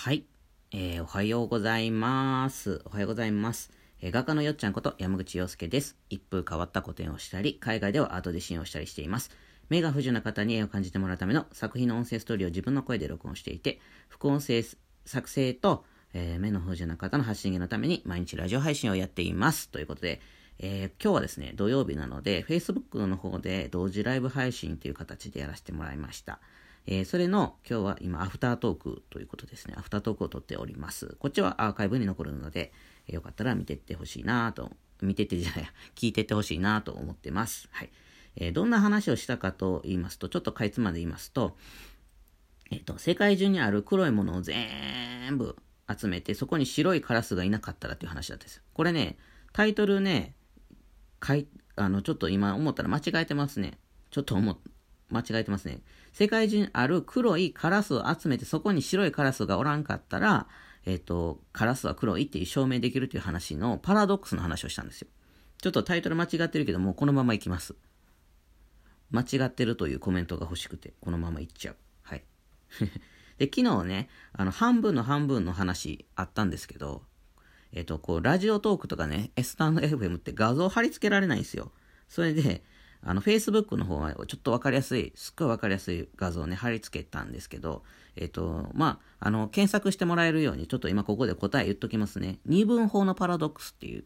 [0.00, 0.26] はい。
[0.70, 2.82] えー、おはようございます。
[2.84, 3.72] おはようございます。
[4.00, 5.96] えー、画家のよっちゃんこと山口洋介です。
[6.08, 9.32] 一風変わった個展をしたり、海外ではアートで支援をしたりしています。
[9.68, 14.62] 目が不自由な方に絵を感じてもらうための作品の音声ストーリーを自分の声で録音していて、副音声
[15.04, 15.84] 作成と、
[16.14, 19.68] えー、目の不自由な方の発信のために毎日ラジオ配信をやっています。
[19.68, 20.20] ということで、
[20.60, 26.38] えー、今日はですね、土曜日なので、Facebook の方で同時ライブ配信という形でやらせてもらいました。
[26.90, 29.74] えー、それの今日は今アフタートークということですね。
[29.76, 31.16] アフタートークを撮っております。
[31.18, 32.72] こっちはアーカイブに残るので、
[33.06, 34.70] えー、よかったら見てってほしいなと、
[35.02, 37.68] 見てってじゃない、聞いてってほしいなと思ってます。
[37.72, 37.90] はい。
[38.36, 41.58] えー、どんな話をしたかと言いますと、ちょっとかいつまで言いますと、
[42.70, 45.56] えっ、と、世界中にある黒いものを全部
[45.94, 48.62] 集めて、そこに白いカラスがいなかったらっていう話だったんですよ。
[48.72, 49.18] これね、
[49.52, 50.34] タイトルね、
[51.20, 53.78] かい、あの、ちょっと今思ったら間違えてますね。
[54.10, 54.56] ちょっと思っ
[55.10, 55.80] 間違えてますね。
[56.12, 60.46] 世界中にある黒いカラスを集めて、そこに白いカラスがおらんかったら、
[60.84, 65.08] えっ、ー、と、カラスは黒いっていう証明できるという話のパラドックスの話をしたんですよ。
[65.60, 67.74] ちょっとタイトル間違ってるけど、もうこのままいきます。
[69.10, 71.76] 間違ってるというコメントが欲しくて、このままいっちゃう。
[72.02, 72.24] はい。
[73.38, 77.02] で、昨日ね、あの、半分の半分の話あったんですけど、
[77.72, 81.72] えっ、ー、と、こう、ラジオトークとかね、スタンド FM って画像貼り付けられないんですよ。
[82.08, 82.64] それで、
[83.02, 87.82] あの、Facebook の方はちょっとわかりやすい、すっごいわかりやすい画像をね、貼り付けたんですけど、
[88.16, 92.38] えっ、ー、と、まあ、あの、検索してもらえるように、ちょっと今ここで答え言っときますね。
[92.46, 94.04] 二分法のパラドックスっていう、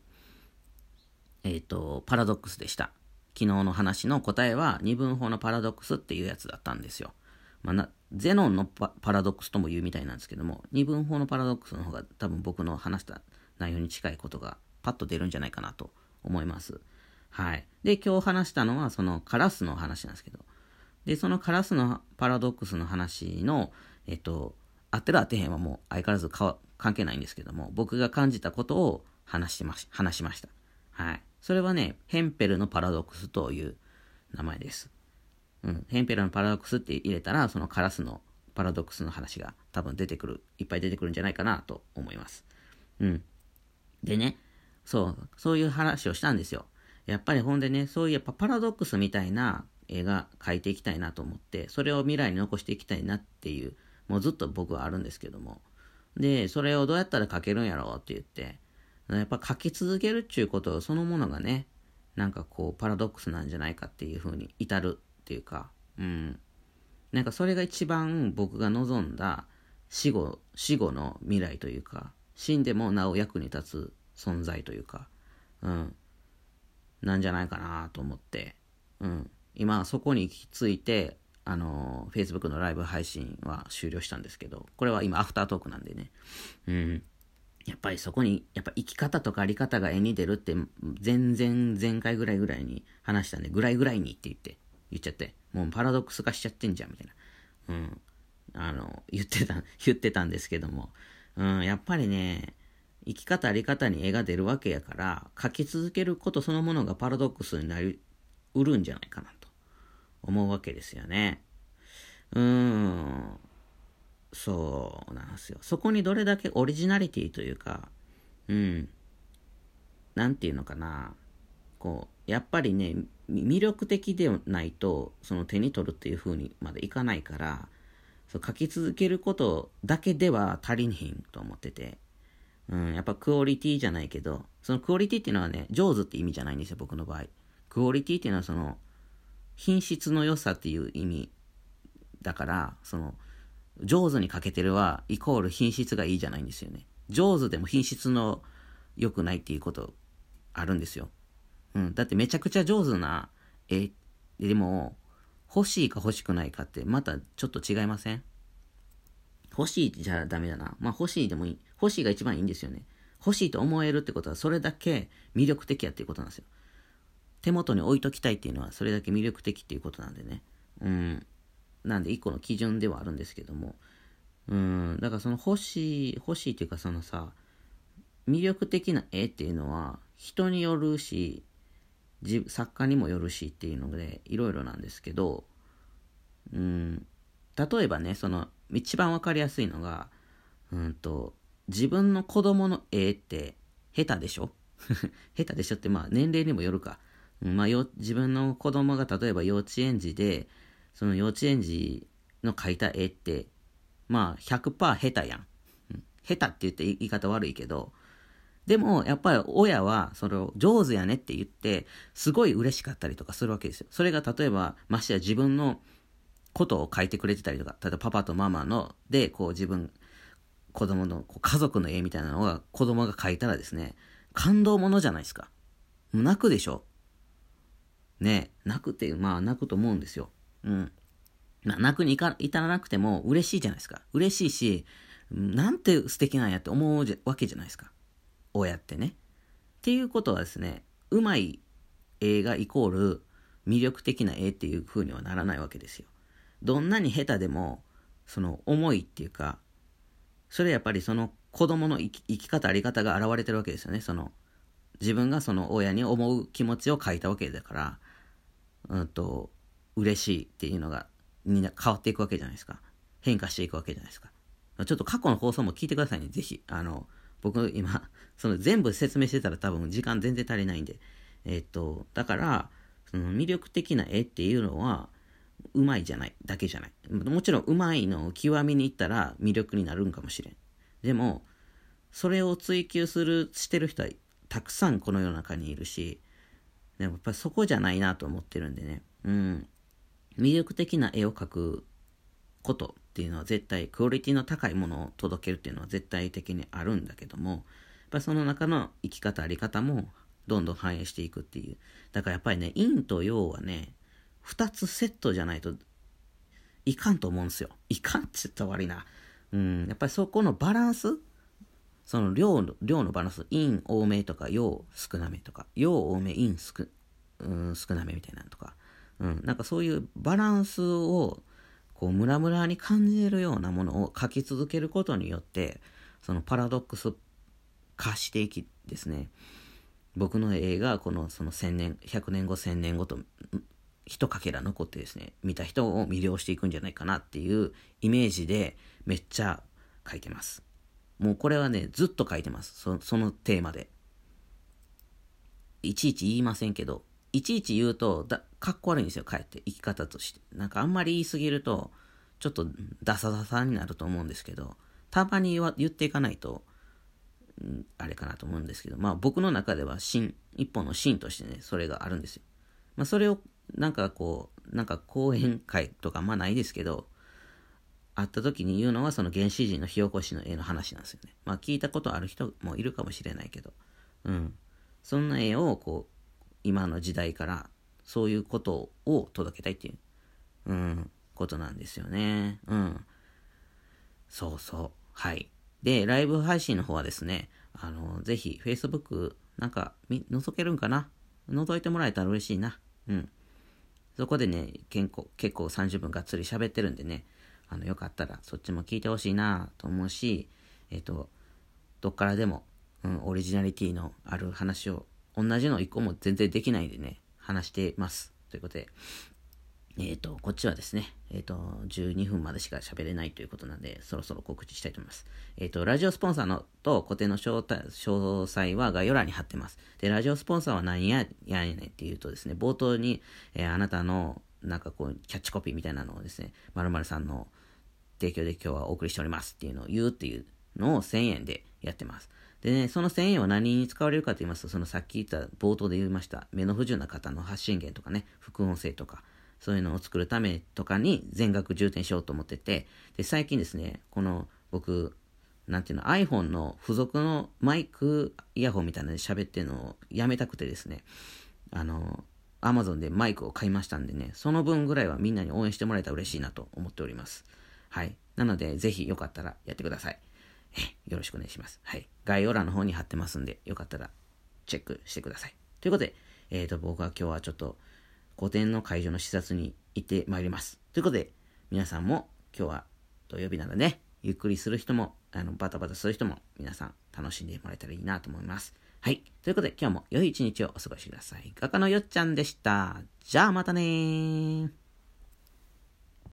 [1.45, 2.93] えっ、ー、と、パラドックスでした。
[3.35, 7.15] 昨日の話の答えは二分法のパラドックスっていうやつだったんですよ。
[7.63, 13.23] まあ、なゼノンのパラドックスとも言うみたいなんですけども、二分法のパラドックスの方が多分僕の話した
[13.59, 15.91] 内容に近いことがパッと出るんじゃないかなと
[16.23, 16.81] 思います。
[17.33, 17.67] はい。
[17.83, 20.39] で、今日話したのは、そのカラスの話なんですけど。
[21.07, 23.73] で、そのカラスのパラドックスの話の、
[24.07, 24.55] えっと、
[24.91, 30.49] 合ってる合ってへんはもう相変わらず関係ないんですけども、僕が感じたことを話しまし、話しました。
[30.91, 31.23] はい。
[31.41, 33.77] それはね、ヘンペルのパラドックスという
[34.35, 34.91] 名前です。
[35.63, 35.87] うん。
[35.89, 38.21] ヘンペルのパラドックスって入れたら、そのカラスの
[38.55, 42.45] パラドックスの話が多分出てくる、いっぱい出てくるんじゃないかなと思います。
[43.01, 43.23] うん。
[44.05, 44.37] でね、
[44.85, 46.67] そう、そういう話をしたんですよ。
[47.07, 53.75] やっぱりほんでね、そういうやっぱパラドックスみたいな絵が描いていきたいなと思って、それを未来に残していきたいなっていう、
[54.09, 55.61] もうずっと僕はあるんですけども。
[56.17, 58.59] で、それをどうやったら描けるんやろうって言って、
[59.09, 61.67] やっぱ描き続けるっていうことそのものがね、
[62.17, 66.39] なんかこうパラドックスなんじゃないかっていうふうに至るっていうか、うん。
[67.11, 69.47] なんかそれが一番僕が望んだ
[69.89, 75.09] 死後、死後の未来というか、死んでもなお役に立つ存在というか、
[75.63, 75.97] うん。
[77.03, 78.57] なんじゃないかなと思って、
[79.01, 79.31] うん。
[79.55, 86.11] 今、そこに行き着いて、あの、Facebook のライブ配信は終了したんですけど、これは今、アフタートークなんでね。
[86.67, 87.03] うん。
[87.67, 90.55] やっぱりそこに、やっぱ生き方とかあり方が絵に出るって、
[91.01, 94.59] 全然前回ぐらいぐらいに話したんで、ぐらいぐらいにって言って、
[94.91, 97.75] 言っちゃって、もうパラドックス化しちゃってんじゃん、みたいな。
[97.75, 98.01] うん。
[98.55, 100.93] あの、言ってた、言ってたんですけども、
[101.37, 102.55] うん、やっぱりね、
[103.07, 108.01] 生き方あり方に絵が出るわけやから、描き続けることそのものがパラドックスになり
[108.55, 109.49] うるんじゃないかなと
[110.23, 111.43] 思うわけですよね。
[112.33, 113.39] うーん。
[114.33, 115.59] そうなんですよ。
[115.61, 117.89] そこにどれだけオリジナリティというか、
[118.49, 118.89] うん。
[120.15, 121.15] なんていうのかな。
[121.79, 122.97] こう、やっぱりね、
[123.31, 127.69] 魅力的でないと、その手に取るっていう風にまでいかないから、
[128.29, 131.99] そう書き続けることだけでは足りひんと思ってて、
[132.69, 137.25] うん、やっぱクオリティじゃないけど、そのクオリティっていうのはね、上手って意味じゃないんですよ、僕の場合。
[137.69, 138.79] クオリティっていうのはその、
[139.57, 141.31] 品質の良さっていう意味
[142.23, 143.15] だから、その、
[143.83, 146.87] 上手に書けてるは、イコール品質がいいじゃないんですよね。
[147.09, 148.43] 上手でも品質の
[148.97, 149.95] 良くないっていうこと
[150.53, 151.09] あるんですよ。
[151.75, 151.95] うん。
[151.95, 153.29] だってめちゃくちゃ上手な
[153.69, 153.91] 絵、
[154.39, 154.97] でも、
[155.55, 158.23] 欲しいか欲しくないかってまたちょっと違いません？
[159.57, 160.77] 欲しいじゃダメだな。
[160.81, 161.59] まあ欲しいでもいい。
[161.81, 162.85] 欲しいが一番いいんですよね。
[163.25, 166.45] 欲しいと思えるってことはそれだけ魅力的やっていうことなんですよ。
[167.41, 170.43] 手元に置いときたいっていうのはそれだけ魅力的っていうことなんでね。
[170.81, 171.27] うん。
[171.85, 173.75] なんで一個の基準ではあるんですけども。
[174.49, 174.99] うん。
[175.01, 177.33] だからその欲しい、欲しいっていうかそのさ、
[178.29, 181.45] 魅力的な絵っていうのは人によるし、
[182.47, 185.45] 作家にもよるしっていうのでいろいろなんですけど、
[186.53, 187.07] うん。
[187.57, 190.09] 例えばね、その一番わかりやすいのが、
[190.73, 191.35] うんと、
[191.69, 193.57] 自分の子供の絵って
[193.95, 194.51] 下手でしょ？
[195.37, 196.99] 下手でしょってまあ年齢にもよるか。
[197.41, 197.67] まあ
[197.97, 200.49] 自分の子供が例えば幼稚園児で、
[200.95, 202.07] その幼稚園児
[202.43, 203.47] の描いた絵って、
[204.09, 205.47] まあ100%下手やん。
[206.25, 207.93] 下手って言って言い方悪いけど、
[208.67, 213.89] でも、やっぱり親は、それを上手やねって言って、すごい嬉しかったりとかするわけですよ。
[213.91, 215.81] それが例えば、ましてや自分の
[216.53, 219.91] ことを書いてくれてたりとか、例えばパパとママの、で、こう自分、
[220.73, 223.95] 子供のこう家族の絵みたいなのが子供が描いたらですね、
[224.33, 225.51] 感動ものじゃないですか。
[226.13, 226.85] 泣くでしょ
[228.21, 230.31] ね泣くって、まあ泣くと思うんですよ。
[230.65, 230.93] うん。
[231.65, 234.03] 泣くに至らなくても嬉しいじゃないですか。
[234.13, 234.85] 嬉しいし、
[235.31, 237.93] なんて素敵なんやって思うわけじゃないですか。
[238.53, 239.07] 親ってね。
[239.07, 239.11] っ
[239.83, 241.61] ていうことはですね、うまい
[242.21, 243.23] 映画イコール
[243.67, 246.07] 魅力的な絵っていう風にはならないわけですよ。
[246.63, 247.83] どんなに下手でも、
[248.27, 249.59] その思いっていうか、
[250.49, 254.01] それやっぱりその子供の生き方、あり方が現れてるわけですよね。
[254.01, 254.33] その、
[255.01, 257.99] 自分がその親に思う気持ちを書いたわけだから、
[258.89, 259.51] うんと、
[259.97, 261.07] 嬉しいっていうのが、
[261.45, 262.81] みんな変わっていくわけじゃないですか。
[263.21, 264.31] 変化していくわけじゃないですか。
[264.85, 266.63] ちょっと過去の放送も聞いてくださいね、ぜひ。
[266.67, 267.07] あの、
[267.41, 270.99] 僕今、その全部説明してたら多分時間全然足りないんで。
[271.45, 272.71] えっと、だから、
[273.11, 275.09] その魅力的な絵っていうのは、
[275.75, 276.93] うまいじゃない、だけじゃない。
[277.11, 280.57] もちろんうまいのを極みに行ったら魅力になるんかもしれん。
[281.03, 281.45] でも、
[282.11, 284.09] それを追求する、してる人は
[284.49, 286.21] たくさんこの世の中にいるし、
[286.99, 289.03] でもやっぱそこじゃないなと思ってるんでね。
[289.25, 289.67] うん。
[290.39, 291.87] 魅力的な絵を描く
[292.63, 297.61] ことっていうのは絶対クオリティの高いものを届けるっていうのは絶対的にあるんだけどもやっ
[298.11, 300.09] ぱその中の生き方あり方も
[300.47, 301.77] どんどん反映していくっていう
[302.13, 303.93] だからやっぱりね陰と陽はね
[304.47, 305.75] 2つセットじゃないと
[306.85, 307.71] いかんと思うんですよ。
[307.89, 309.05] いかんって言ったら悪いな。
[309.53, 309.87] うん。
[309.87, 311.19] やっぱりそこのバランス？
[312.05, 313.45] その量の量のバランス。
[313.51, 315.67] 陰多めとか陽少なめとか。
[315.77, 316.87] 陽多め陰少,、
[317.41, 318.75] うん、少なめみたいなのとか。
[319.21, 321.43] うん、なんかそういうバランスを
[321.95, 325.81] こうムラムラに感じるようなものを書き続けることによって
[326.21, 327.13] そのパラドックス
[327.97, 329.29] 化していきですね。
[330.17, 333.21] 僕の映画このその千年100年後1000年後と
[334.05, 338.77] 一かけら残ってですね見た人を魅了していくんじゃないかなっていうイメージで
[339.07, 339.63] めっちゃ
[340.09, 340.63] 書いてます
[341.19, 343.89] もうこれはねずっと書いてますそそのテーマで
[345.83, 347.03] いちいち言いませんけど
[347.33, 349.61] いちいち言うとだかっこ悪いんですよ、かえって。
[349.63, 350.41] 生き方として。
[350.55, 351.91] なんかあんまり言いすぎると、
[352.39, 352.69] ちょっと
[353.03, 354.77] ダサダサになると思うんですけど、
[355.11, 356.63] たまに言っていかないと、
[357.99, 362.43] あれかなと思うんですけど、まあ僕の中では芯、一本の芯としてね、それがあるんですよ。
[362.95, 363.41] まあそれを、
[363.75, 367.09] なんかこう、なんか講演会とかまあないですけど、
[368.15, 371.35] 会った時に言うのはその原始人の火起こしの絵の話なんですよね。
[371.45, 373.73] まあ聞いたことある人もいるかもしれないけど、
[374.25, 374.55] うん。
[375.03, 377.71] そんな絵をこう、今の時代から
[378.05, 379.99] そういうことを届けたいっていう、
[380.67, 382.61] うん、ことなんですよね。
[382.67, 383.05] うん。
[384.29, 384.91] そうそう。
[385.13, 385.51] はい。
[385.83, 391.09] で、ライブ配信の方はですね、あの、ぜひ、Facebook、なんか、覗けるんかな？
[391.51, 392.79] 覗いてもらえたら嬉しいな。
[393.09, 393.29] うん。
[394.17, 397.25] そこでね、結構、結構30分がっつり喋ってるんでね、
[397.69, 400.49] あの、よかったらそっちも聞いてほしいなと思うし、
[400.91, 401.31] えっ、ー、と、
[402.01, 402.65] どっからでも、
[403.05, 405.07] うん、オリジナリティのある話を、
[405.37, 408.35] 同じの一個も全然できないんでね、話してます。
[408.51, 408.89] ということで、
[409.99, 411.55] えっ、ー、と、こっちはですね、えっ、ー、と、
[411.87, 415.27] 12分までしか喋れないということなんで、そろそろ告知したいと思います。
[415.59, 419.79] えっ、ー、と、ラジオスポンサーのと固定の詳細は概要欄に貼ってます。
[419.99, 423.23] で、ラジオスポンサーは何や、やねんっていうとですね、冒頭に、
[423.55, 427.49] えあなたの、なんかこう、キャッチコピーみたいなのをですね、〇〇さんの
[428.19, 430.47] 提供で今日はお送りしておりますっていうのを言うっていう
[430.77, 432.31] のを1000円でやってます。
[432.63, 439.25] でね、その1000円は何に使われるかと言いますと、そのさっき言った冒頭で言いました、目の不自由な方の発信源とかね、副音声とか、
[439.63, 445.17] そういうのを作るためとかに全額充填しようと思ってて、で、最近ですね、この僕、
[445.69, 451.05] なんていうの、iPhone の付属のマイクイヤホンみたいなので喋ってるのをやめたくてですね、
[451.71, 452.25] あの、
[452.61, 457.45] Amazon でマイクを買いましたんでね、その分ぐらいはみんなに応援してもらえたら嬉しいなと思っております。
[457.89, 458.17] はい。
[458.35, 460.19] なので、ぜひよかったらやってください。
[461.07, 461.79] よろしくお願いします。
[461.85, 462.09] はい。
[462.25, 464.11] 概要欄の方に貼ってますんで、よかったら
[464.67, 465.55] チェックしてください。
[465.81, 466.17] ということで、
[466.51, 467.77] えっ、ー、と、僕は今日はちょっと
[468.39, 470.79] 古典の会場の視察に行ってまいります。
[470.93, 471.31] ということで、
[471.71, 472.85] 皆さんも今日は
[473.29, 478.75] 土曜日なのでね、ゆっくりする人も、あの、バタバタする人も、皆さん楽しんでもらえたらいいなと思います。
[479.01, 479.25] はい。
[479.43, 481.53] ということで、今日も良い一日をお過ごしください。
[481.57, 483.01] 画家のよっちゃんでした。
[483.25, 484.82] じゃあまたねー。